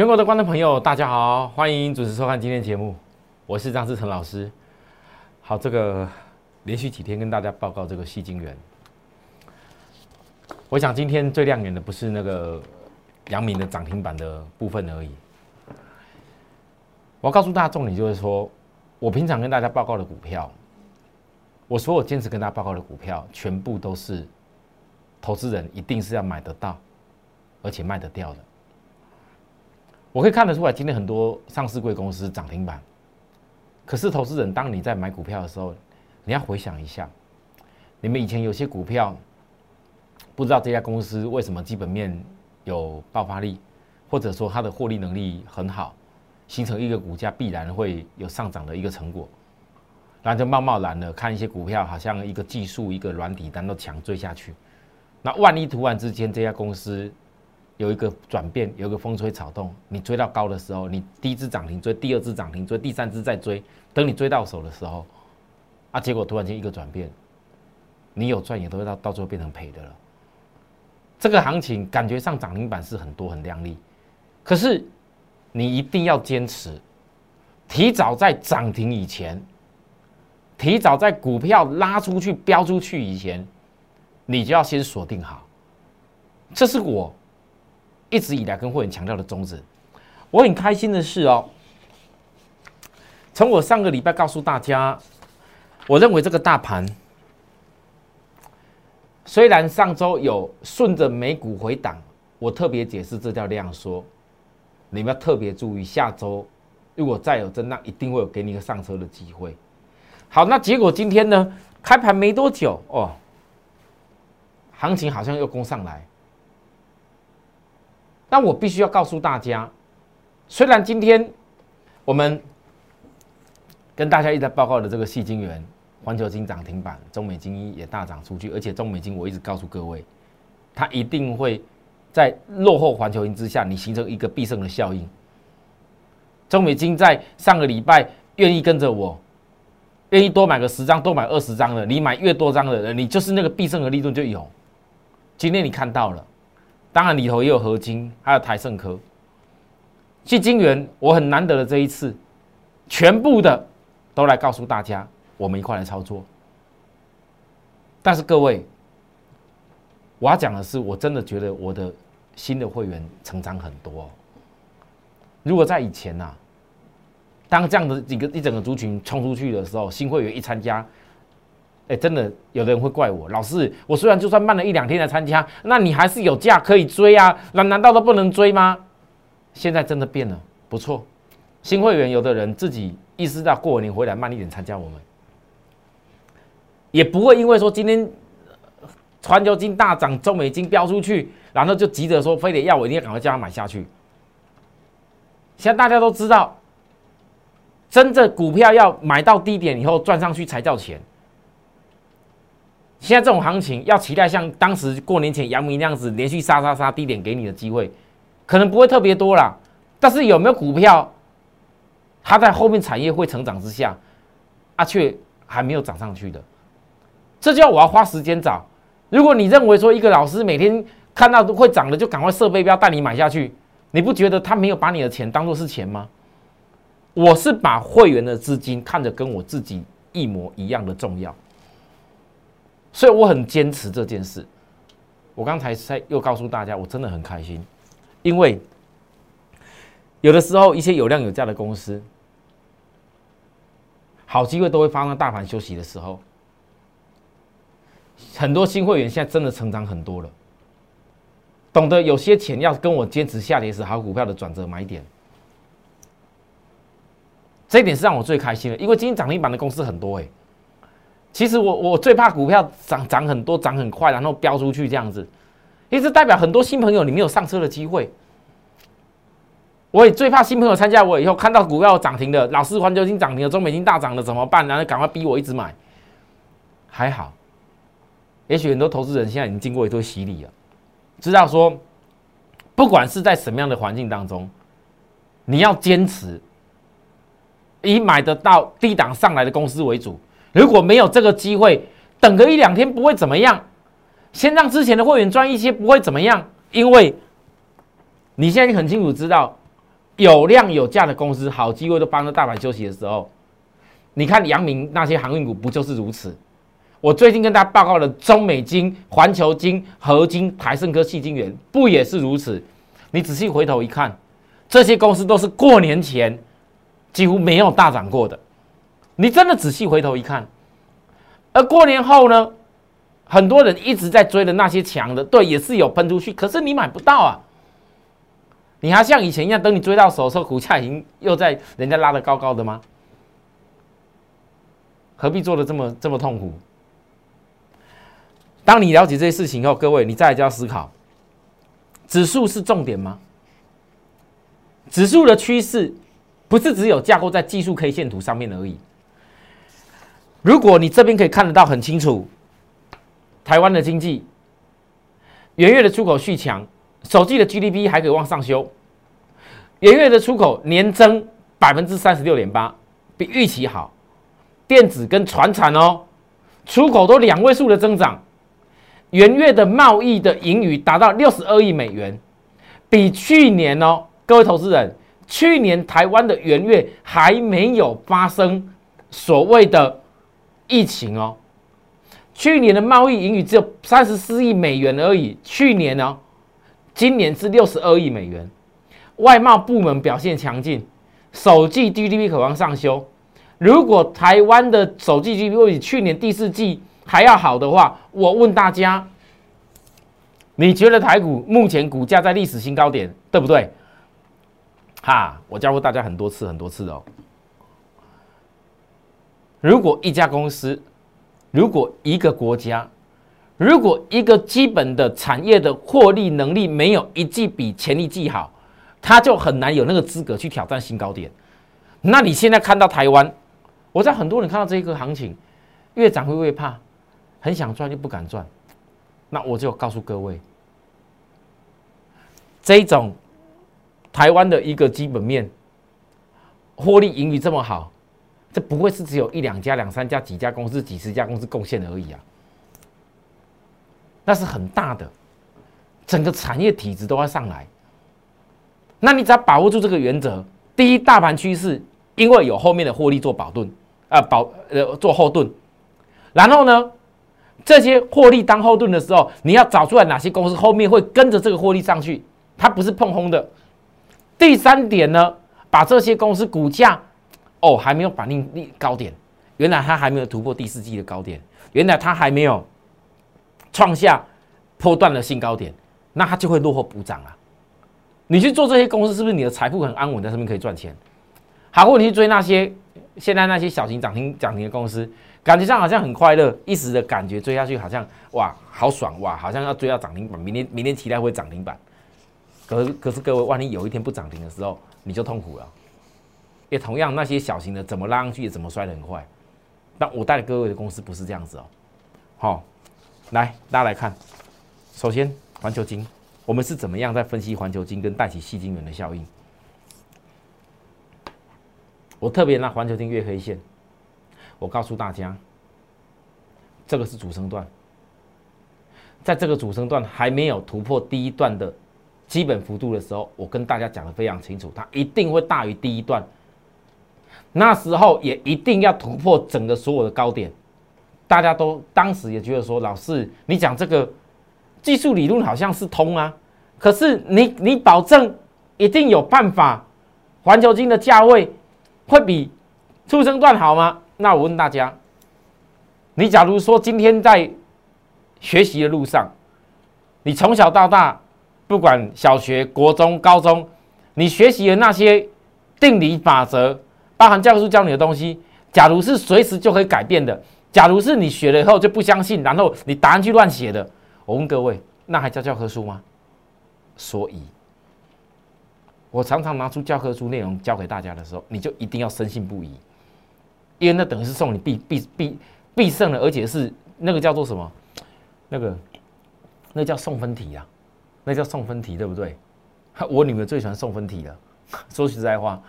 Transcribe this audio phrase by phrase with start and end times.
[0.00, 2.96] 全国的观众朋友，大家好，欢迎准时收看今天节目，
[3.44, 4.50] 我是张志成老师。
[5.42, 6.08] 好，这个
[6.64, 8.56] 连续几天跟大家报告这个细晶元，
[10.70, 12.62] 我想今天最亮眼的不是那个
[13.28, 15.10] 阳明的涨停板的部分而已。
[17.20, 18.50] 我要告诉大家重点就是说，
[18.98, 20.50] 我平常跟大家报告的股票，
[21.68, 24.26] 我所有坚持跟大家报告的股票，全部都是
[25.20, 26.74] 投资人一定是要买得到，
[27.60, 28.38] 而且卖得掉的。
[30.12, 32.82] 我可以看得出来，今天很多上市贵公司涨停板。
[33.86, 35.72] 可是，投资人，当你在买股票的时候，
[36.24, 37.08] 你要回想一下，
[38.00, 39.16] 你们以前有些股票，
[40.34, 42.20] 不知道这家公司为什么基本面
[42.64, 43.60] 有爆发力，
[44.08, 45.94] 或者说它的获利能力很好，
[46.48, 49.28] 形成一个股价必然会有上涨的一个成果，
[50.24, 54.54] 然后就贸贸然的看一些股票，好像一个技术、一个软底单都强追下去，
[55.22, 57.12] 那万一突然之间这家公司，
[57.80, 63.62] 有一个转变，有一个风吹草动，你追到高的时候，你第一只涨停追，第二只涨停追，第三只再追，
[63.94, 65.06] 等你追到手的时候，
[65.90, 67.10] 啊，结果突然间一个转变，
[68.12, 69.96] 你有赚也都会到到最后变成赔的了。
[71.18, 73.78] 这个行情感觉上涨停板是很多很亮丽，
[74.44, 74.84] 可是
[75.50, 76.78] 你一定要坚持，
[77.66, 79.42] 提早在涨停以前，
[80.58, 83.42] 提早在股票拉出去飙出去以前，
[84.26, 85.46] 你就要先锁定好，
[86.52, 87.10] 这是我。
[88.10, 89.62] 一直以来跟会员强调的宗旨，
[90.30, 91.48] 我很开心的是哦，
[93.32, 94.98] 从我上个礼拜告诉大家，
[95.86, 96.84] 我认为这个大盘
[99.24, 101.96] 虽然上周有顺着美股回档，
[102.40, 104.04] 我特别解释这叫量缩，
[104.90, 106.44] 你们要特别注意，下周
[106.96, 109.56] 如果再有震荡，一定会有给你一个上车的机会。
[110.28, 113.12] 好，那结果今天呢，开盘没多久哦，
[114.72, 116.04] 行情好像又攻上来。
[118.30, 119.68] 那我必须要告诉大家，
[120.46, 121.28] 虽然今天
[122.04, 122.40] 我们
[123.96, 125.62] 跟大家一直在报告的这个细晶元、
[126.04, 130.04] 环球金涨停板、中美金也大涨出去，而且中美金我一直告诉各位，
[130.72, 131.60] 它一定会
[132.12, 135.08] 在落后环球金之下，你形成一个必胜的效应。
[136.48, 139.18] 中美金在上个礼拜愿意跟着我，
[140.10, 144.48] 愿意多买个十张、多买二十张的，你买越多张的人，你就是那个必胜的利润就有。
[145.36, 146.24] 今天你看到了。
[146.92, 148.98] 当然里头也有合金，还有台盛科。
[150.24, 152.14] 去金元，我很难得的这一次，
[152.88, 153.66] 全部的
[154.14, 155.06] 都来告诉大家，
[155.36, 156.24] 我们一块来操作。
[158.02, 158.64] 但是各位，
[160.18, 161.92] 我要讲的是，我真的觉得我的
[162.36, 164.10] 新的会员成长很多。
[165.42, 166.34] 如果在以前呐，
[167.48, 170.84] 当这样的一个一整个族群冲出去的时候，新会员一参加。
[171.90, 177.36] 哎，真的，有的人会怪我，老师，我虽然就算慢了一两天来参加，那你还是有价可以追啊？
[177.50, 178.78] 那难道都不能追吗？
[179.54, 181.04] 现在真的变了，不错，
[181.64, 185.00] 新会员有的人自己意识到过年回来慢一点参加我们，
[186.92, 188.08] 也不会因为说今天
[189.26, 193.84] 环球金大涨，中美金飙出去，然后就急着说非得要我一定要赶快叫他买下去。
[195.56, 196.56] 现在大家都知道，
[197.90, 201.00] 真正股票要买到低点以后赚上去才叫钱。
[203.00, 207.90] 现在这种行情要期待像当时过年前阳明那样子连续杀杀杀低点给你的机会，
[208.46, 209.56] 可能不会特别多啦。
[209.98, 211.10] 但是有没有股票，
[212.22, 213.96] 它在后面产业会成长之下，
[214.76, 215.14] 啊，却
[215.46, 216.42] 还没有涨上去的？
[217.40, 218.64] 这就要我要花时间找。
[219.08, 220.84] 如果你认为说一个老师每天
[221.14, 223.52] 看到会涨的就赶快设备标带你买下去，
[223.90, 226.06] 你不觉得他没有把你的钱当做是钱吗？
[227.14, 229.82] 我是把会员的资金看着跟我自己
[230.12, 231.34] 一模一样的重要。
[232.92, 234.46] 所以我很坚持这件事。
[235.34, 237.64] 我刚才在又告诉大家，我真的很开心，
[238.22, 238.60] 因为
[240.20, 242.02] 有的时候一些有量有价的公司，
[244.26, 246.20] 好机会都会发生大盘休息的时候。
[248.36, 250.28] 很多新会员现在真的成长很多了，
[251.72, 255.02] 懂得有些钱要跟我坚持下跌时好股票的转折买点，
[257.66, 260.28] 这一点是让我最开心的，因为今天涨停板的公司很多哎。
[261.32, 265.26] 其实我我最怕股票涨涨很多涨很快，然后飙出去这样子，
[265.88, 268.10] 一直代表很多新朋友你没有上车的机会。
[269.92, 274.66] 我也最怕新朋友参加我以后看到股票涨停的，老师环球金涨停了，中美金大涨了怎么办？
[274.66, 275.74] 然后赶快逼我一直买。
[276.88, 277.32] 还好，
[278.46, 280.50] 也许很多投资人现在已经经过一堆洗礼了，
[281.20, 281.76] 知道说，
[282.74, 284.48] 不管是在什么样的环境当中，
[285.44, 286.40] 你要坚持
[287.82, 290.18] 以买得到低档上来的公司为主。
[290.52, 291.86] 如果没有这个机会，
[292.18, 293.64] 等个一两天不会怎么样。
[294.32, 297.14] 先让之前的会员赚一些，不会怎么样，因为
[298.36, 299.56] 你现在很清楚知道，
[300.16, 303.30] 有量有价的公司，好机会都帮着大盘休息的时候，
[304.14, 306.36] 你看阳明那些航运股不就是如此？
[307.00, 312.62] 我最近跟大家报告的中美金、环球金、合金、台盛科、细金元，不也是如此？
[313.10, 314.16] 你仔细回头一看，
[314.68, 316.38] 这些公司都是过年前
[317.12, 318.38] 几乎没有大涨过的。
[319.20, 320.48] 你真的仔细回头一看，
[321.52, 322.50] 而过年后呢，
[323.26, 327.38] 很多人一直在追的那些强的，对，也是有喷出去，可是你买不到啊。
[328.80, 332.80] 你还像以前一样，等你追到手的时候，股价已经又在人家拉的高高的吗？
[335.16, 336.54] 何必做的这么这么痛苦？
[338.64, 340.90] 当你了解这些事情后，各位，你再来就要思考：
[342.08, 343.18] 指数是重点吗？
[344.88, 345.92] 指数的趋势
[346.48, 348.78] 不是只有架构在技术 K 线图上面而已。
[350.42, 352.26] 如果你这边可以看得到很清楚，
[353.44, 354.24] 台湾的经济
[355.56, 356.66] 元月的出口续强，
[357.02, 358.70] 首季的 GDP 还可以往上修，
[359.80, 361.26] 元月的出口年增
[361.58, 362.74] 百分之三十六点八，
[363.16, 363.92] 比预期好。
[364.66, 366.02] 电子跟船产哦，
[366.64, 368.22] 出口都两位数的增长。
[369.10, 372.16] 元月的贸易的盈余达到六十二亿美元，
[372.88, 374.94] 比去年哦，各位投资人，
[375.26, 378.72] 去年台湾的元月还没有发生
[379.10, 379.99] 所谓的
[380.70, 381.36] 疫情哦，
[382.32, 385.36] 去年的贸易盈余只有三十四亿美元而已。
[385.42, 386.16] 去年呢，
[386.94, 388.48] 今年是六十二亿美元，
[389.16, 390.86] 外贸部门表现强劲，
[391.32, 393.06] 首季 GDP 可望上修。
[393.58, 399.06] 如果台湾的首季 GDP 比去年第四季，还要好的话，我问大家，
[400.54, 403.68] 你觉得台股目前股价在历史新高点，对不对？
[405.02, 407.02] 哈，我教过大家很多次很多次哦。
[409.60, 410.80] 如果一家公司，
[411.50, 412.88] 如果一个国家，
[413.56, 418.52] 如果一个基本的产业的获利能力没有一季比前一季好，
[419.02, 421.30] 它就很难有那个资格去挑战新高点。
[422.00, 423.32] 那你现在看到台湾，
[423.92, 425.36] 我在很多人看到这个行情，
[425.94, 426.78] 越涨会越怕。
[427.42, 428.46] 很想赚又不敢赚，
[429.30, 430.38] 那我就告诉各位，
[432.62, 433.14] 这种
[434.12, 435.48] 台湾的一个基本面，
[436.76, 437.90] 获利盈余这么好，
[438.52, 442.20] 这不会是只有一两家、两三家、几家公司、几十家公司贡献而已啊，
[444.24, 445.08] 那是很大的，
[446.06, 447.66] 整个产业体质都要上来。
[448.98, 450.44] 那你只要把握住这个原则，
[450.74, 451.80] 第一，大盘趋势，
[452.16, 453.70] 因为有后面的获利做保盾
[454.08, 455.50] 啊，保呃做后盾，
[456.32, 456.90] 然后呢？
[457.62, 462.24] 这些获利当后盾的时候，你要找出来哪些公司后面会跟着这个获利上去，
[462.56, 463.50] 它不是碰轰的。
[464.38, 465.34] 第三点呢，
[465.68, 466.98] 把这些公司股价
[467.60, 469.12] 哦还没有反应力高点，
[469.56, 471.40] 原来它还没有突破第四季的高点，
[471.72, 472.66] 原来它还没有
[473.72, 474.22] 创下
[474.78, 475.72] 破断的新高点，
[476.12, 477.36] 那它就会落后补涨啊。
[478.26, 480.94] 你去做这些公司，是不是你的财富很安稳，在上面可以赚钱？
[481.70, 482.72] 好，或你去追那些
[483.16, 485.10] 现在那些小型涨停涨停的公司。
[485.42, 491.78] 感觉上好像很快乐，一时的感觉追下去好像哇好爽哇，好像要追到涨停板，明天明天期待会涨停板。
[492.66, 495.66] 可是可是各位，万一有一天不涨停的时候，你就痛苦了。
[496.70, 499.26] 也同样那些小型的怎么拉上去，怎么摔得很快。
[499.98, 501.66] 但我带的各位的公司不是这样子哦。
[502.38, 502.64] 好，
[503.32, 504.14] 来大家来看，
[504.94, 505.30] 首先
[505.60, 506.06] 环球金，
[506.46, 509.26] 我们是怎么样在分析环球金跟带起细金元的效应？
[512.18, 513.58] 我特别拿环球金月黑线。
[514.58, 515.36] 我告诉大家，
[516.86, 517.66] 这个是主升段，
[519.24, 521.72] 在这个主升段还没有突破第一段的
[522.28, 526.22] 基本幅度的时候，我跟大家讲的非常清楚，它一定会大于第一段。
[527.52, 530.50] 那时候也一定要突破整个所有的高点。
[531.26, 534.10] 大家都当时也觉得说，老师你讲这个
[534.82, 536.34] 技术理论好像是通啊，
[536.78, 538.34] 可是你你保证
[538.76, 539.84] 一定有办法，
[540.42, 541.52] 环球金的价位
[542.08, 542.50] 会比
[543.06, 543.98] 出生段好吗？
[544.16, 544.92] 那我问大家，
[546.14, 547.48] 你假如说今天在
[548.40, 549.30] 学习的路上，
[550.24, 551.20] 你从小到大，
[551.66, 553.68] 不管小学、国中、高中，
[554.14, 555.26] 你学习的那些
[555.78, 556.78] 定理法则，
[557.20, 558.40] 包含教科书教你的东西，
[558.72, 563.86] 假如是随时就可以改变的，假如是你学了以后就不相信，然后你答案去乱写的，
[564.24, 566.00] 我问各位，那还叫教科书吗？
[566.96, 567.42] 所以，
[569.10, 572.70] 我常常拿出教科书内容教给大家的时候，你就一定要深信不疑。
[573.78, 575.38] 因为那等于是送你必必必
[575.74, 577.70] 必胜的，而且是那个叫做什么？
[578.48, 578.74] 那个
[579.74, 580.66] 那叫送分题啊，
[581.22, 582.34] 那叫送分题，对不对？
[583.10, 584.34] 我女儿最喜欢送分题了。
[584.88, 585.60] 说实在话，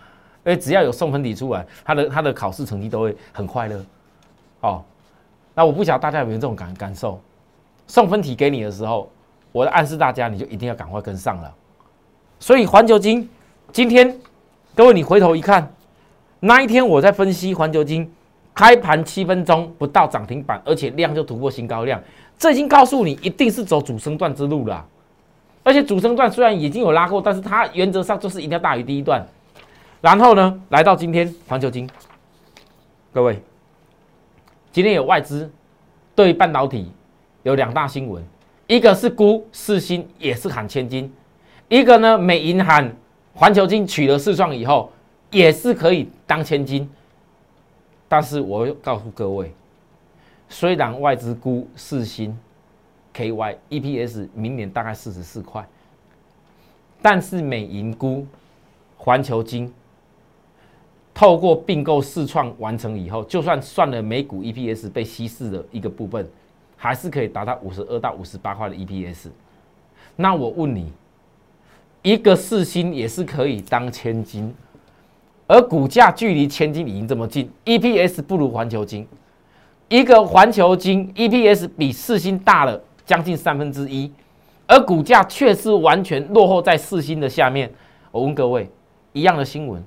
[0.44, 3.84] 哎，只要有送分题出来，他的他的考试成绩都会很快乐。
[4.60, 4.82] 哦，
[5.54, 7.20] 那我不晓得大家有没有这种感感受？
[7.86, 9.10] 送分题给你的时候，
[9.52, 11.54] 我在暗示大家，你就一定要赶快跟上了。
[12.40, 13.28] 所以环球金
[13.70, 14.18] 今天
[14.74, 15.72] 各位，你回头一看，
[16.40, 18.10] 那一天我在分析环球金，
[18.54, 22.00] 开盘七分钟不到涨停板，而且量就突破新高量，
[22.38, 24.84] 这已经告诉你一定是走主升段之路了。
[25.62, 29.24] 而且主升段虽然已经有拉过，但是它原则上就是一定要大于第一段。
[30.02, 31.88] 然后呢，来到今天环球金，
[33.12, 33.40] 各位，
[34.72, 35.50] 今天有外资
[36.14, 36.92] 对半导体
[37.44, 38.22] 有两大新闻，
[38.66, 41.10] 一个是估四星也是喊千金，
[41.68, 42.94] 一个呢美银喊
[43.32, 44.92] 环球金取了四创以后
[45.30, 46.90] 也是可以当千金。
[48.08, 49.54] 但是我告诉各位，
[50.48, 52.36] 虽然外资估四星。
[53.14, 55.62] KY EPS 明年大概四十四块，
[57.02, 58.26] 但是美银估
[58.96, 59.70] 环球金
[61.14, 66.26] 透过并购试创完成以后，就算算了美股 EPS 被稀释的一个部分，
[66.76, 69.28] 还是可以达到五十二到五十八块的 EPS。
[70.16, 70.92] 那我问你，
[72.02, 74.54] 一个四星也是可以当千金，
[75.46, 79.06] 而股价距离千金已经这么近，EPS 不如环球金，
[79.88, 82.80] 一个环球金 EPS 比四星大了。
[83.04, 84.10] 将近三分之一，
[84.64, 87.68] 而股价却是完全落后在四星的下面。
[88.12, 88.70] 我问各位，
[89.12, 89.84] 一样的新闻，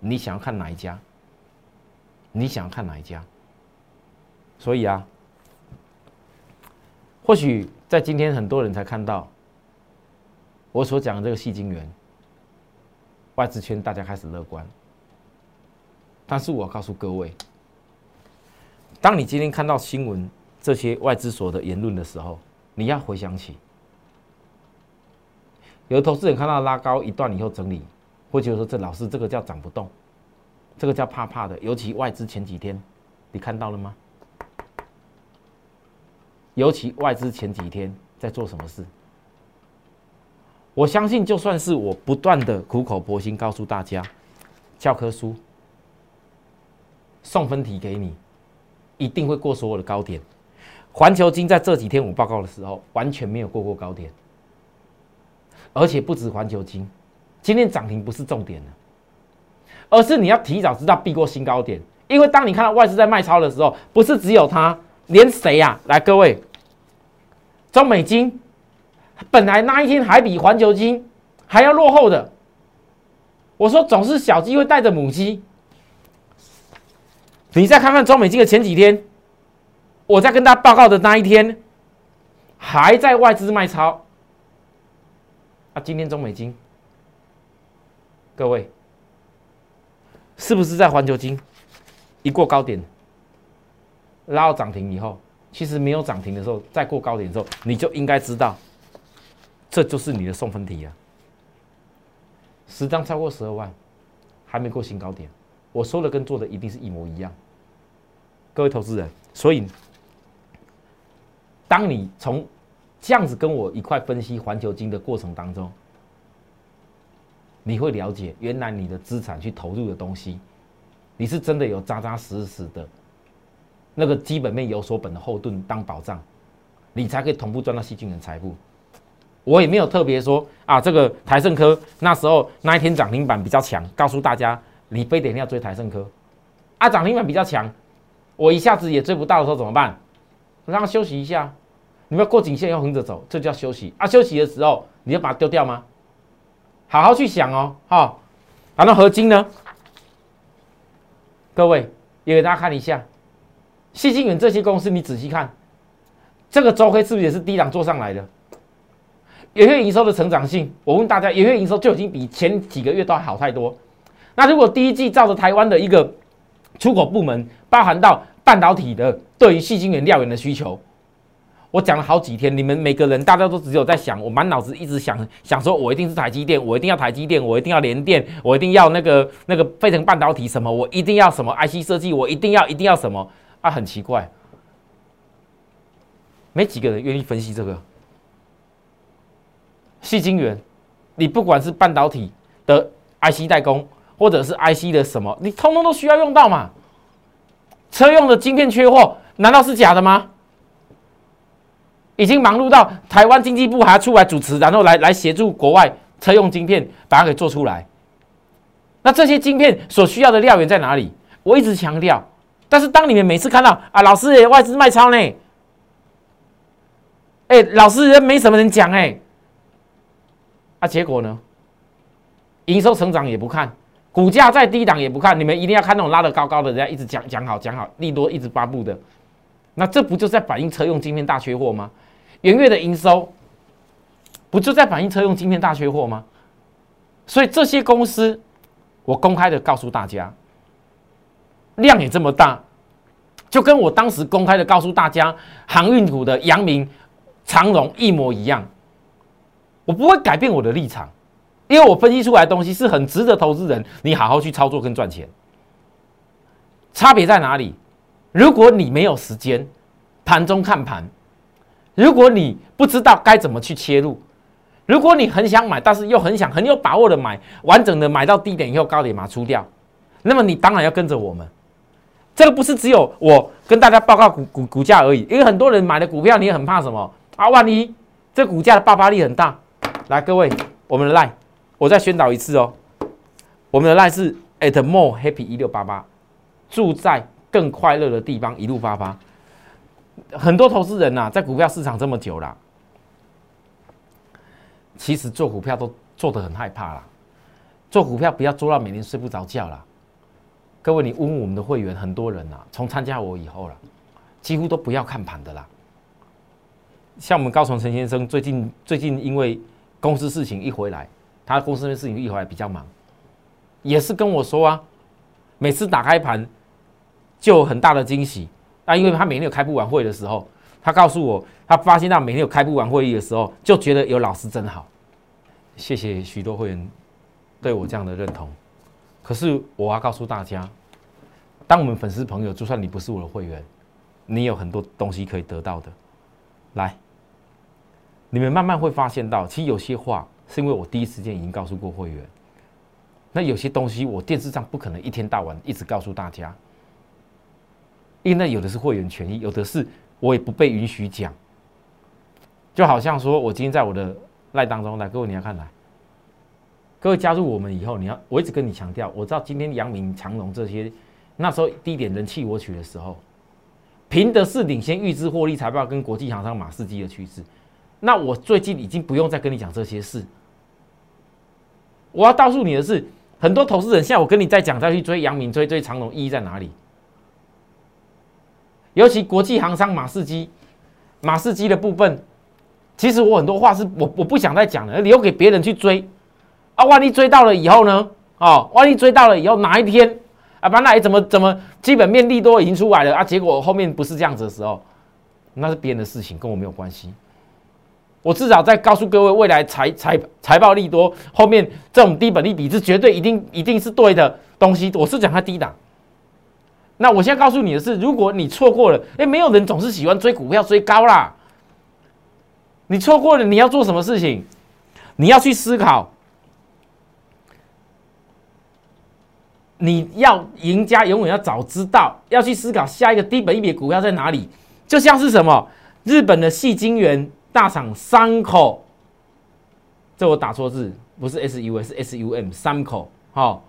[0.00, 0.98] 你想要看哪一家？
[2.32, 3.22] 你想要看哪一家？
[4.58, 5.06] 所以啊，
[7.24, 9.28] 或许在今天很多人才看到
[10.72, 11.90] 我所讲的这个细晶圆，
[13.34, 14.66] 外资圈大家开始乐观。
[16.26, 17.34] 但是我告诉各位，
[19.00, 20.30] 当你今天看到新闻
[20.60, 22.38] 这些外资所的言论的时候，
[22.74, 23.56] 你要回想起，
[25.88, 27.82] 有的投资人看到拉高一段以后整理，
[28.30, 29.88] 会觉得说这老师这个叫涨不动，
[30.78, 31.58] 这个叫怕怕的。
[31.58, 32.80] 尤其外资前几天，
[33.32, 33.94] 你看到了吗？
[36.54, 38.84] 尤其外资前几天在做什么事？
[40.74, 44.02] 我相信，就算是我不断的苦口婆心告诉大家，
[44.78, 45.34] 教科书
[47.22, 48.14] 送分题给你，
[48.96, 50.20] 一定会过所有的高点。
[50.92, 54.12] 环球金在这几天我报告的时候，完全没有过过高点，
[55.72, 56.88] 而且不止环球金，
[57.42, 58.66] 今天涨停不是重点了，
[59.88, 65.78] 而是你要提早知道避过新高点，因为当你看到外资在卖超的时候，不是只有它，连谁呀？
[65.86, 66.42] 来，各位，
[67.72, 68.40] 中美金
[69.30, 71.08] 本来那一天还比环球金
[71.46, 72.32] 还要落后的，
[73.56, 75.42] 我说总是小鸡会带着母鸡，
[77.54, 79.02] 你再看看中美金的前几天。
[80.06, 81.56] 我在跟他报告的那一天，
[82.58, 84.04] 还在外资卖超。
[85.72, 86.52] 啊，今天中美金，
[88.40, 88.66] 各位，
[90.38, 91.38] 是不是在环球金
[92.22, 92.82] 一过高点
[94.28, 95.20] 拉到涨停以后，
[95.52, 98.56] 其实没有涨停的时候，再过高点的时候，你就应该知道，
[99.70, 100.96] 这就是你的送分题啊。
[102.66, 103.70] 十张超过十二万，
[104.46, 105.28] 还没过新高点，
[105.70, 107.30] 我说的跟做的一定是一模一样。
[108.54, 109.66] 各位投资人，所以。
[111.68, 112.46] 当你从
[113.02, 115.70] 这样子跟我一块分析环球金的过程当中，
[117.62, 120.38] 你会了解，原来你的资产去投入的东西，
[121.16, 122.86] 你是真的有扎扎实实的，
[123.94, 126.20] 那个基本面有所本的后盾当保障，
[126.92, 128.54] 你才可以同步赚到细菌的财富。
[129.44, 136.08] 我也没有特别说啊，这个台盛科那时候那一天涨停板比较强，告诉大家你非得要追台盛科，
[136.78, 137.70] 啊涨停板比较强，
[138.36, 139.98] 我一下子也追不到的时候怎么办？
[140.66, 141.52] 让他休息一下。
[142.12, 144.04] 你们要过颈线要横着走，这叫休息啊！
[144.04, 145.84] 休息的时候，你要把它丢掉吗？
[146.90, 148.16] 好好去想哦，哈。
[148.74, 149.46] 然后合金呢？
[151.54, 151.88] 各位
[152.24, 153.00] 也给大家看一下，
[153.92, 155.48] 细晶远这些公司，你仔细看，
[156.50, 158.26] 这个周黑是不是也是低档做上来的？
[159.52, 163.76] 有些营收的成长性，我问大家，有些营收就已经比前几个月都好太多。
[164.34, 166.12] 那如果第一季照着台湾的一个
[166.80, 170.80] 出口部门，包含到半导体的对于细晶圆料源的需求。
[171.70, 183.70] 我讲了好几天，你们每个人大家都只有在想，我满脑子一直想想说，我一定是台积电，我一定要台积电，我一定要联电，我一定要那个那个飞腾半导体什么，我一定要什么 IC 设计，我一定要一定要什么啊？
[183.70, 184.28] 很奇怪，
[186.52, 187.80] 没几个人愿意分析这个。
[190.02, 190.58] 细晶圆，
[191.14, 192.32] 你不管是半导体
[192.66, 193.86] 的 IC 代工，
[194.18, 196.70] 或者是 IC 的什么，你通通都需要用到嘛？
[197.92, 200.30] 车用的晶片缺货，难道是假的吗？
[202.20, 207.86] 已经忙碌到台湾经济部还要出来主持，然后来来协助国外车用晶片把它给做出来。
[209.00, 211.10] 那这些晶片所需要的料源在哪里？
[211.42, 212.22] 我一直强调，
[212.68, 215.16] 但是当你们每次看到啊，老师外资卖超呢？
[217.48, 219.18] 哎，老师人没什么人讲哎，
[220.80, 221.38] 啊，结果呢？
[222.66, 223.72] 营收成长也不看，
[224.12, 228.94] 股价再低档也不看，你们一定要看那种拉得高高的，人家一直讲讲好讲好，利多一直发布的，
[229.72, 231.90] 那这不就在反映车用晶片大缺货吗？
[232.42, 233.32] 元月的营收
[234.50, 236.24] 不就在反映车用晶片大缺货吗？
[237.26, 238.40] 所以这些公司，
[239.04, 240.32] 我公开的告诉大家，
[241.76, 242.60] 量也这么大，
[243.48, 245.34] 就跟我当时公开的告诉大家，
[245.66, 246.88] 航运股的阳明、
[247.44, 248.66] 长荣一模一样，
[249.84, 251.08] 我不会改变我的立场。
[251.68, 255.28] 因为我分析出来的东西是很值得投资人你好好去操作跟赚钱。
[256.92, 257.72] 差别在哪里？
[258.32, 259.64] 如果你没有时间
[260.24, 261.08] 盘中看盘，
[262.00, 264.18] 如果你不知道该怎么去切入，
[264.86, 269.62] 如果你很想买，但是又很想很有把握的买完整的买到低点以后高点把它出掉，
[270.22, 271.46] 那么你当然要跟着我们。
[272.34, 277.50] 这个不是只有我跟大家报告股股股价而已，因为很多人买的股票你也很怕什么啊？
[277.50, 277.94] 万一
[278.32, 279.54] 这股价的爆发力很大，
[280.08, 280.50] 来各位，
[280.88, 281.28] 我们的 line。
[281.76, 282.72] 我再宣导一次哦，
[283.70, 286.02] 我们的赖是 at more happy 一六八八，
[286.70, 289.14] 住在更快乐的地方，一路发发。
[290.32, 292.56] 很多投资人呐，在股票市场这么久了，
[294.96, 297.04] 其实做股票都做得很害怕啦。
[297.90, 299.84] 做股票不要做到每天睡不着觉啦。
[300.82, 303.74] 各位，你问问我们的会员，很多人呐，从参加我以后了，
[304.40, 305.66] 几乎都不要看盘的啦。
[307.18, 309.60] 像我们高崇陈先生，最近最近因为
[310.00, 311.08] 公司事情一回来。
[311.46, 312.86] 他公司的事情一回来比较忙，
[313.82, 314.80] 也是跟我说啊，
[315.58, 316.46] 每次打开盘
[317.40, 318.48] 就有很大的惊喜
[318.90, 320.48] 啊，因为他每天有开不完会的时候，
[320.82, 324.86] 他告诉我，他发现到每天有开不完会议的时候，就觉得有老师真好。
[325.76, 326.90] 谢谢许多会员
[327.62, 328.48] 对我这样的认同。
[329.22, 330.68] 可是我要告诉大家，
[331.66, 333.62] 当我们粉丝朋友，就算你不是我的会员，
[334.26, 335.92] 你有很多东西可以得到的。
[336.74, 336.96] 来，
[338.28, 340.26] 你们慢慢会发现到，其实有些话。
[340.52, 342.26] 是因为我第一时间已经告诉过会员，
[343.30, 346.52] 那有些东西我电视上不可能一天到晚一直告诉大家，
[348.22, 349.86] 因为那有的是会员权益，有的是
[350.18, 351.32] 我也不被允许讲。
[352.74, 354.16] 就好像说我今天在我的
[354.52, 355.66] 赖当中来，各位你要看来，
[356.98, 360.90] 各位加入我们以后，你要我一直跟你强调，我知道今天阳明长隆这些
[361.36, 363.18] 那时候低点人气我取的时候，
[364.08, 367.42] 凭的是领先预知获利财报跟国际航商马士基的趋势，
[367.98, 370.24] 那我最近已经不用再跟你讲这些事。
[372.12, 373.04] 我要告诉你的是，
[373.38, 376.70] 很多投资人现在我跟你在讲，再去追阳明、追追长隆，意义在哪里？
[379.00, 380.46] 尤其国际航商马士基、
[381.22, 382.22] 马士基的部分，
[382.98, 386.06] 其实我很多话是我我不想再讲了，留给别人去追。
[386.74, 388.06] 啊，万一追到了以后呢？
[388.36, 390.18] 哦，万一追到了以后哪一天
[390.60, 394.82] 啊，把那怎么怎么基本面利多已经出来了啊，结果后面不是这样子的时候，
[395.54, 397.10] 那是别人的事情，跟我没有关系。
[398.20, 404.92] 我至少在告诉各位，未来财财财报利多后面这种低本利比是绝对一定一定是对的东西。
[404.94, 405.74] 我是讲它低档。
[407.02, 411.34] 那我现在告诉你的是，如果你错过了，哎，没有人总是喜欢追股票追高啦。
[412.88, 414.44] 你错过了，你要做什么事情？
[415.16, 416.10] 你要去思考，
[419.78, 424.46] 你要赢家永远要早知道，要去思考下一个低本一比股票在哪里。
[424.86, 425.66] 就像是什么
[426.04, 427.30] 日本的细晶圆。
[427.52, 428.84] 大厂三口，
[430.16, 433.64] 这我打错字，不是 S U 是 S U M 三口，好，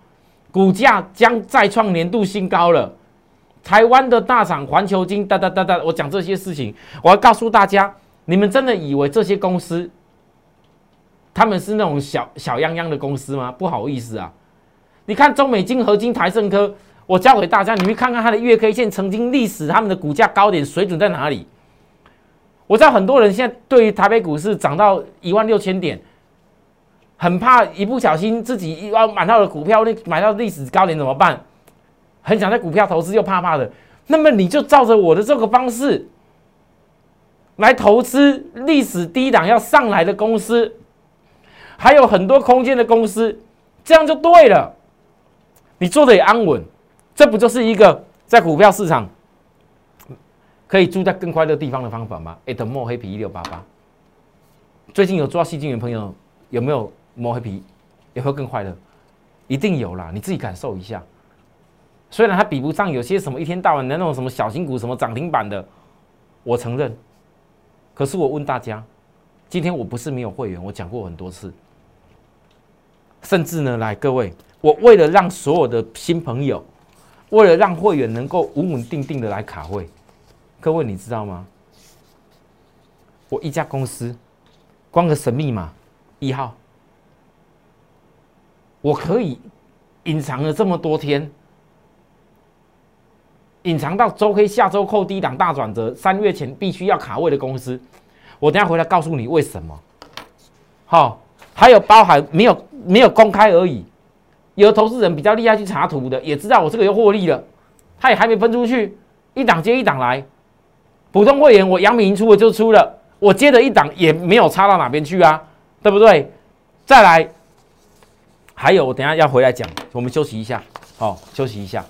[0.52, 2.94] 股价将再创年度新高了。
[3.62, 7.94] 台湾的大厂环球金，哒哒哒哒，我讲这些事情，我要告诉大家，
[8.24, 9.88] 你们真的以为这些公司，
[11.32, 13.52] 他们是那种小小泱泱的公司吗？
[13.52, 14.32] 不好意思啊，
[15.06, 16.74] 你看中美金、合金、台盛科，
[17.06, 21.46] 我教给大家，你去看看它的月 K 线，曾经历史他们的股价高点水准在哪里？
[22.66, 26.00] 我知道很多人现在对于台北股市涨到一万六千点，
[27.16, 31.40] 很怕一不小心自己要买到的股票那买到历史高点怎么办？
[32.22, 33.70] 很想在股票投资又怕怕的，
[34.06, 36.08] 那么你就照着我的这个方式
[37.56, 40.72] 来投资历史低档要上来的公司，
[41.76, 43.38] 还有很多空间的公司，
[43.84, 44.74] 这样就对了。
[45.78, 46.62] 你做的也安稳，
[47.14, 49.08] 这不就是一个在股票市场？
[50.68, 52.38] 可以住在更快乐地方的方法吗？
[52.46, 53.62] 哎，等墨黑皮一六八八。
[54.94, 56.14] 最近有做到细菌的朋友，
[56.50, 57.62] 有没有墨黑皮？
[58.14, 58.74] 也会更快乐？
[59.48, 61.02] 一定有啦，你自己感受一下。
[62.12, 65.66] 虽然它比不上有些什么一天到晚的那种什么小型股、什么涨停板的，
[66.44, 66.94] 我承认。
[67.94, 68.84] 可是我问大家，
[69.48, 71.50] 今天我不是没有会员，我讲过很多次。
[73.22, 76.62] 甚至呢，来各位，我为了让所有的新朋友，
[77.30, 79.88] 为了让会员能够稳稳定定的来卡会。
[80.60, 81.46] 各位，你知道吗？
[83.30, 84.14] 我一家公司，
[84.90, 85.72] 光个神秘码
[86.18, 86.54] 一号，
[88.82, 89.38] 我可以
[90.04, 91.30] 隐藏了这么多天，
[93.62, 97.80] 隐藏到周 K 下周扣低档大转折，三月前必须要卡位的公司，
[98.38, 99.78] 我等下回来告诉你为什么。
[100.84, 101.20] 好，
[101.54, 103.84] 还有包含没有没有公开而已，
[104.56, 107.42] 有投资人比较厉害去查图的，也知道我这个又获利了，
[108.00, 108.96] 他也还没分出去，
[109.34, 110.24] 一档接一档来，
[111.12, 115.42] 普通会员我杨明出了就出了，我接着一档也没有差到哪边去啊，
[115.82, 116.30] 对不对？
[116.84, 117.28] 再来。
[118.54, 120.62] 还有，我等下要回来讲，我们休息一下，
[120.98, 121.84] 好，休息一下。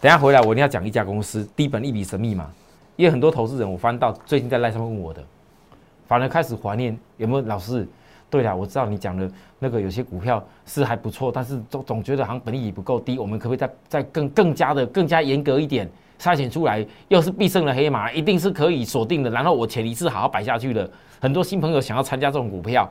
[0.00, 2.50] 等下回来，我一定要讲一家公司低本一笔神秘嘛，
[2.96, 5.22] 因为很多投资人我翻到最近在赖上问我的，
[6.08, 7.86] 反而开始怀念有没有老师。
[8.30, 15.86] 对了，我知道你讲的那个有些股票是还不错，但是总总觉得好像本利也不够低，我们可不可以再再更更加的更加严格一点
[16.18, 20.88] 筛选出来，又是必胜的黑马，一定是可以锁定的，然后我潜力是好好摆下去的。
[21.20, 22.90] 很多新朋友想要参加这种股票。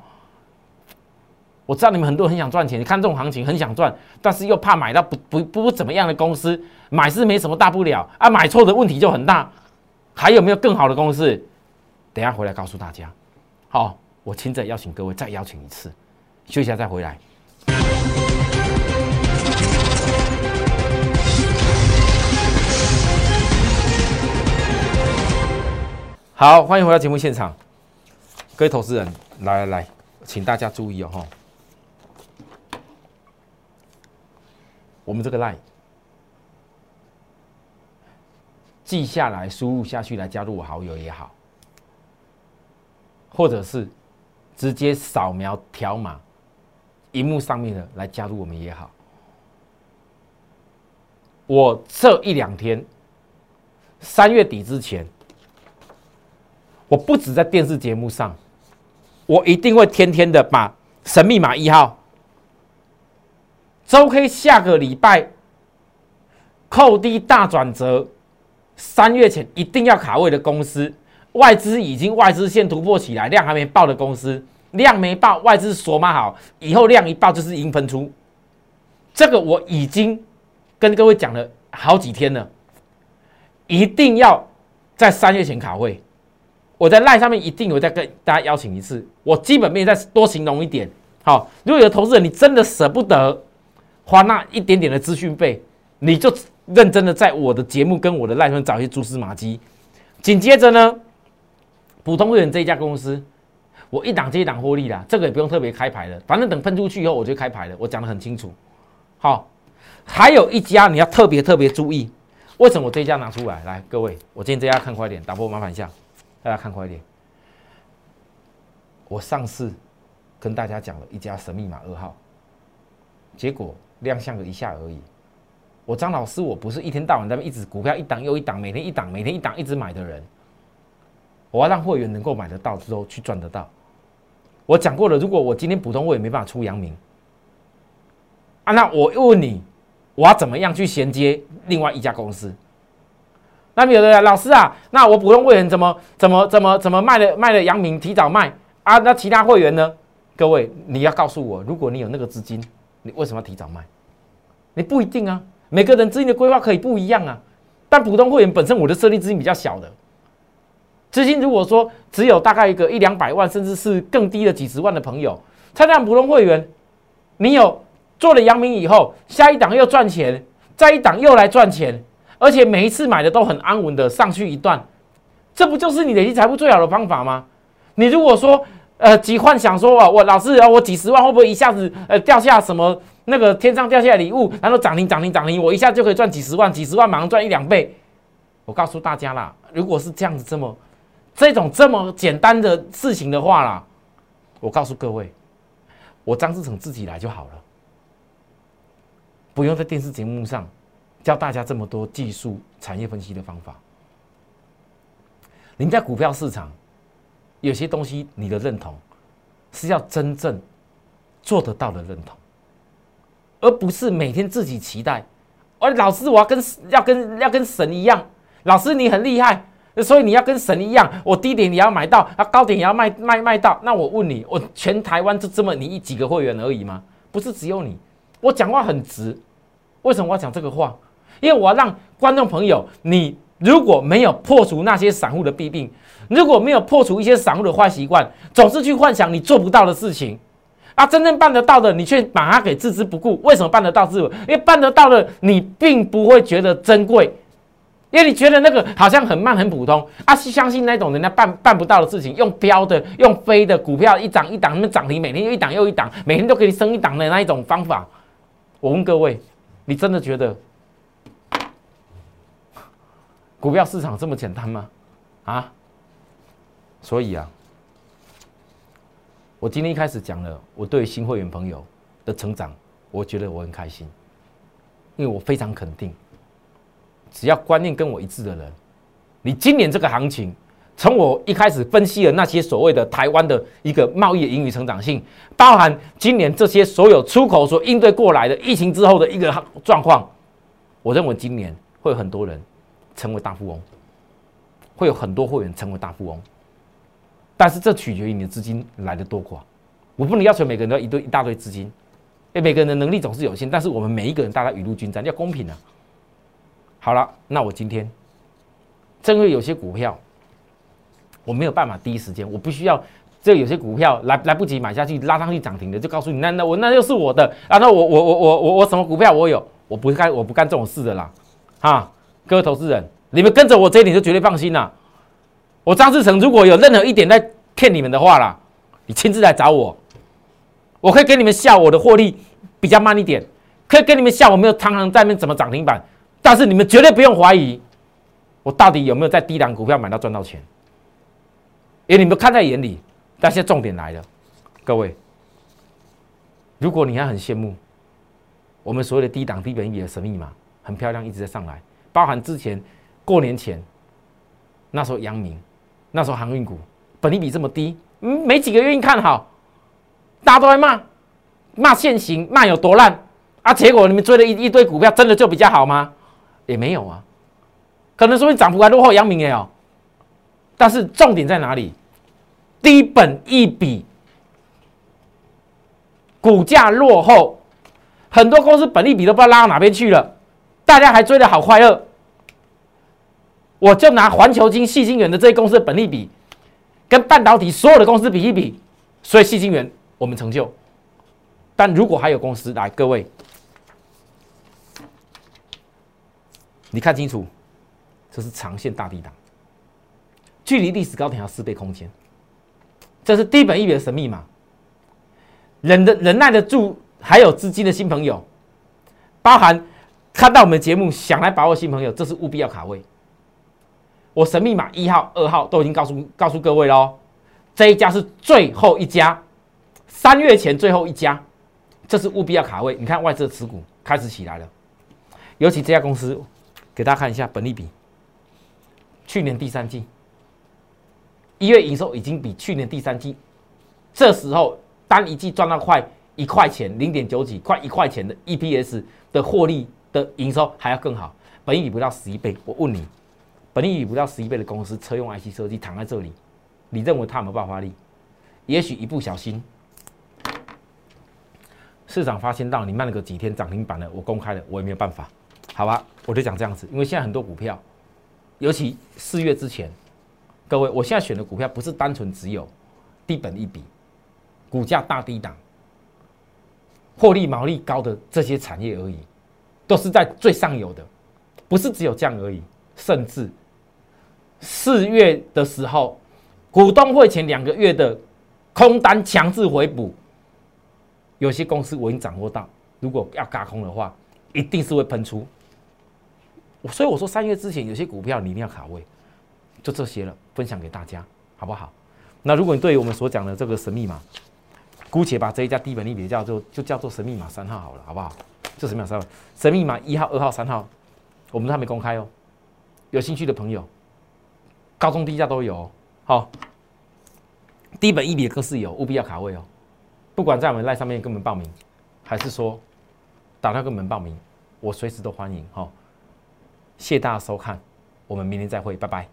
[1.69, 9.47] 我知道你们很多人很想赚钱，你看这种行情很想赚，但是又怕买到不不不怎么样的公司，买是没什么大不了啊，买错的问题就很大。
[10.15, 11.39] 还有没有更好的公司？
[12.11, 13.07] 等下回来告诉大家。
[13.67, 15.91] 好，我亲自邀请各位再邀请一次，
[16.47, 17.15] 休息下再回来。
[26.33, 27.55] 好，欢迎回到节目现场，
[28.55, 29.07] 各位投资人，
[29.41, 29.87] 来来来，
[30.25, 31.23] 请大家注意哦，哈。
[35.09, 35.55] 我们这个 line
[38.83, 41.31] 记下来，输入下去来加入我好友也好，
[43.27, 43.89] 或者是
[44.55, 46.19] 直接扫描条码，
[47.13, 48.91] 荧幕上面的来加入我们也好。
[51.47, 52.85] 我这一两天，
[53.99, 55.03] 三月底之前，
[56.87, 58.35] 我不止在电视节目上，
[59.25, 60.71] 我一定会天天的把
[61.03, 61.98] 神秘码一号。
[63.89, 65.29] 周 K 下个礼拜
[66.69, 68.07] 扣低大转折，
[68.75, 70.93] 三月前一定要卡位的公司，
[71.31, 78.11] 外资已经外资线突破起来，量还没爆的公司，量没爆，外资锁码好，以后量一爆就是已经分出。
[79.11, 80.23] 这个我已经
[80.77, 82.47] 跟各位讲了好几天了，
[83.65, 84.47] 一定要
[84.95, 85.99] 在三月前卡位。
[86.77, 90.87] 我在赖上面一定有再跟大家邀请一次，我基本面再多形容一点。
[91.23, 93.45] 好，如果有投资人你真的舍不得。
[94.09, 95.61] 花那一点点的资讯费，
[95.99, 99.59] 你就认真的在我的节目跟我的赖上找一些蛛丝马迹。
[100.19, 100.95] 紧接着呢，
[102.01, 103.23] 普通会员这一家公司，
[103.91, 108.51] 我一档接一档获利啦，这个也不用特别开牌了，反正等喷出去以后我就开牌了，我讲的很清楚。
[109.19, 109.47] 好，
[110.03, 112.09] 还有一家你要特别特别注意，
[112.57, 113.63] 为什么我这一家拿出来？
[113.63, 115.87] 来，各位，我建议这家看快点，打破麻烦一下，
[116.41, 116.99] 大家看快点。
[119.07, 119.71] 我上次
[120.39, 122.17] 跟大家讲了一家神秘码二号，
[123.37, 123.75] 结果。
[123.99, 124.97] 亮相了一下而已。
[125.85, 130.23] 我张老师，我不是一天到晚在那一直股票一档又一档，每天一档，每天一档一直买的人。
[131.49, 133.67] 我要让会员能够买得到之后去赚得到。
[134.67, 136.95] 我讲过了，如果我今天普通会员没办法出阳明，
[138.65, 139.63] 啊，那我问你，
[140.13, 142.53] 我要怎么样去衔接另外一家公司？
[143.73, 148.99] 那有的老师啊，那我普通会员怎么怎么怎么怎么卖了卖了阳明提早卖啊？
[148.99, 149.91] 那其他会员呢？
[150.35, 152.63] 各位，你要告诉我，如果你有那个资金。
[153.09, 153.81] 你为什么要提早卖？
[154.75, 157.37] 你不一定啊，每个人资金的规划可以不一样啊。
[157.89, 159.91] 但普通会员本身我的设立资金比较小的，
[161.09, 165.41] 资金如果说只有大概一个一两百万，甚至是更低的几十万的朋友，
[165.73, 166.67] 参加普通会员，
[167.37, 167.83] 你有
[168.19, 170.43] 做了阳明以后，下一档又赚钱，
[170.77, 172.03] 再一档又来赚钱，
[172.37, 174.85] 而且每一次买的都很安稳的上去一段，
[175.55, 177.45] 这不就是你累积财富最好的方法吗？
[177.95, 178.63] 你如果说，
[178.99, 187.95] 呃，几幻想说啊，我老师啊，我几十万会不会一下子呃掉下什么那个天上掉下来礼物，然后涨停涨停涨停，我一下就可以赚几十万，几十万马上赚一两倍。
[188.65, 190.77] 我告诉大家啦，如果是这样子这么
[191.33, 193.83] 这种这么简单的事情的话啦，
[194.59, 195.31] 我告诉各位，
[196.25, 197.51] 我张志成自己来就好了，
[199.53, 200.67] 不用在电视节目上
[201.23, 203.73] 教大家这么多技术产业分析的方法。
[205.77, 206.69] 您在股票市场。
[207.61, 208.95] 有些东西你的认同
[209.71, 210.59] 是要真正
[211.41, 212.35] 做得到的认同，
[213.61, 215.25] 而不是每天自己期待。
[215.79, 218.25] 而老师，我要跟要跟要跟神一样，
[218.63, 219.65] 老师你很厉害，
[220.03, 223.79] 所以你要跟神一样，我低点你要买到，啊高点也要卖卖卖到。
[223.83, 227.01] 那我问你，我全台湾就这么你一几个会员而已吗？
[227.31, 227.97] 不是只有你。
[228.41, 229.37] 我讲话很直，
[230.01, 230.95] 为什么我要讲这个话？
[231.39, 235.89] 因为我要让观众朋友，你如果没有破除那些散户的弊病。
[236.29, 240.37] 如果没有破除一些散户的坏习惯，总是去幻想你做不到的事情，
[240.93, 243.41] 啊，真正办得到的，你却把它给置之不顾。
[243.43, 244.05] 为什么办得到？
[244.05, 247.33] 自因为办得到的，你并不会觉得珍贵，
[248.11, 250.35] 因为你觉得那个好像很慢、很普通啊。
[250.35, 258.07] 相信那种人家办办不到的事情，用标的、用飞的股票一涨一档，那么涨停，每天又一档又一档，每天都可以升一档的那一种方法。
[258.79, 259.39] 我问各位，
[259.85, 260.55] 你真的觉得
[263.59, 264.89] 股票市场这么简单吗？
[265.45, 265.71] 啊？
[267.01, 267.49] 所以啊。
[269.59, 271.83] 我今天一开始讲了，我对新会员朋友
[272.23, 272.73] 的成长，
[273.11, 274.07] 我觉得我很开心，
[275.17, 276.13] 因为我非常肯定，
[277.29, 278.71] 只要观念跟我一致的人，
[279.41, 280.55] 你今年这个行情，
[280.95, 285.21] 从我一开始分析了那些所谓的台湾的一个贸易的盈余成长性，
[285.57, 289.51] 包含今年这些所有出口所应对过来的疫情之后的一个
[289.83, 290.25] 状况，
[291.01, 292.61] 我认为今年会有很多人
[293.15, 293.81] 成为大富翁，
[294.95, 296.41] 会有很多会员成为大富翁。
[297.57, 299.57] 但是这取决于你的资金来的多寡，
[300.15, 301.91] 我不能要求每个人都要一堆一大堆资金，
[302.53, 305.77] 哎，每个人的能力总是有限，但是我们每一个人大家雨露均沾，要公平啊。
[306.99, 308.09] 好了，那我今天，
[309.21, 310.17] 正因为有些股票
[311.43, 313.01] 我没有办法第一时间，我必须要
[313.41, 321.31] 这有些股票来来不及买下去，拉上去涨停的，就告诉你，那那我那就是我的啊，那我我我我我我什么股票我有，我不干我不干这种事的啦，
[321.81, 322.11] 啊，
[322.49, 324.91] 各位投资人，你们跟着我这一点就绝对放心啦。
[325.83, 327.39] 我张志成如果有任何一点在
[327.75, 328.57] 骗你们的话啦，
[329.05, 329.95] 你亲自来找我，
[330.99, 332.35] 我可以给你们下我的获利
[332.79, 333.45] 比较慢一点，
[333.87, 336.03] 可以给你们下我没有常常在那边怎么涨停板，
[336.41, 337.79] 但是你们绝对不用怀疑
[338.63, 340.59] 我到底有没有在低档股票买到赚到钱，
[342.07, 342.99] 因为你们看在眼里。
[343.41, 344.21] 但现在重点来了，
[344.83, 345.15] 各位，
[346.77, 347.73] 如果你还很羡慕
[348.83, 350.51] 我们所谓的低档低本益的神秘码，
[350.83, 351.81] 很漂亮，一直在上来，
[352.19, 352.81] 包含之前
[353.23, 353.81] 过年前
[354.91, 355.57] 那时候阳明。
[356.11, 356.77] 那时候航运股
[357.21, 359.47] 本利比这么低，嗯，没几个愿意看好，
[360.43, 360.99] 大家都在骂，
[361.75, 363.23] 骂现行，骂有多烂
[363.61, 363.71] 啊！
[363.71, 366.11] 结果你们追了一一堆股票，真的就比较好吗？
[366.65, 367.23] 也没有啊，
[368.15, 369.69] 可能说你涨幅还落后阳明也有，
[370.75, 371.93] 但是重点在哪里？
[372.81, 374.03] 低本一比，
[376.41, 377.61] 股价落后，
[378.29, 380.35] 很多公司本利比都不知道拉到哪边去了，
[380.85, 382.07] 大家还追的好快乐。
[383.79, 386.29] 我就拿环球金、细晶元的这些公司的本利比，
[387.07, 388.79] 跟半导体所有的公司比一比，
[389.23, 390.71] 所以细晶元我们成就。
[391.75, 393.25] 但如果还有公司来，各位，
[396.91, 397.45] 你看清楚，
[398.29, 399.31] 这是长线大地档，
[400.65, 402.11] 距离历史高点要四倍空间，
[403.23, 404.43] 这是低本一比的神秘码。
[405.79, 408.45] 忍的忍耐得住，还有资金的新朋友，
[409.41, 409.81] 包含
[410.33, 413.01] 看到我们节目想来把握新朋友，这是务必要卡位。
[414.33, 417.17] 我神秘码一号、二号都已经告诉告诉各位喽，
[417.75, 419.41] 这一家是最后一家，
[420.07, 421.41] 三月前最后一家，
[422.07, 422.95] 这是务必要卡位。
[422.99, 424.69] 你看外资的持股开始起来了，
[425.57, 426.39] 尤其这家公司，
[426.93, 427.87] 给大家看一下本利比，
[429.25, 430.05] 去年第三季
[431.57, 433.35] 一月营收已经比去年第三季
[434.13, 442.55] 这时候单一季赚到快一块钱，零点九几，快一块钱的 EPS 的获利的营收还要更好，本利比不到十一倍。
[442.63, 443.03] 我问你。
[443.73, 446.31] 本利比不到十一倍的公司，车用 IC 设计躺在这里，
[446.89, 447.93] 你认为它有没有爆发力？
[448.65, 449.63] 也许一不小心，
[452.07, 455.29] 市场发现到你慢了个几天涨停板了，我公开了，我也没有办法，
[455.73, 456.03] 好吧？
[456.25, 457.79] 我就讲这样子，因为现在很多股票，
[458.57, 459.91] 尤其四月之前，
[460.67, 462.67] 各位，我现在选的股票不是单纯只有
[463.25, 463.83] 低本一笔，
[464.69, 465.55] 股价大低档，
[467.17, 469.17] 获利毛利高的这些产业而已，
[469.87, 471.03] 都是在最上游的，
[471.67, 472.61] 不是只有这样而已，
[472.99, 473.49] 甚至。
[474.61, 476.19] 四月的时候，
[476.69, 478.17] 股东会前两个月的
[478.73, 480.13] 空单强制回补，
[481.37, 482.67] 有些公司我已经掌握到，
[482.99, 484.13] 如果要嘎空的话，
[484.53, 485.47] 一定是会喷出。
[486.91, 489.05] 所以我说三月之前有些股票你一定要卡位，
[489.81, 491.25] 就这些了，分享给大家，
[491.57, 491.91] 好不好？
[492.43, 494.19] 那如果你对于我们所讲的这个神秘码，
[495.09, 498.33] 姑且把这一家低本利比叫做就叫做神秘码三号好了，好不好？
[498.77, 500.87] 就神秘码三号，神秘码一号、二号、三号，
[501.51, 502.27] 我们都还没公开哦，
[503.11, 503.87] 有兴趣的朋友。
[504.97, 505.89] 高中低价都有，
[506.25, 506.49] 好，
[508.01, 509.63] 低本一笔更是有，务必要卡位哦。
[510.35, 511.65] 不管在我们赖上面跟我们报名，
[512.23, 512.77] 还是说
[513.61, 514.37] 打电话跟我们报名，
[514.81, 515.65] 我随时都欢迎。
[515.71, 515.87] 哈，
[516.97, 517.79] 谢大家收看，
[518.27, 519.27] 我们明天再会，拜拜。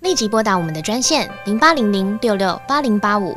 [0.00, 3.36] 立即拨打我们的专线零八零零六六八零八五。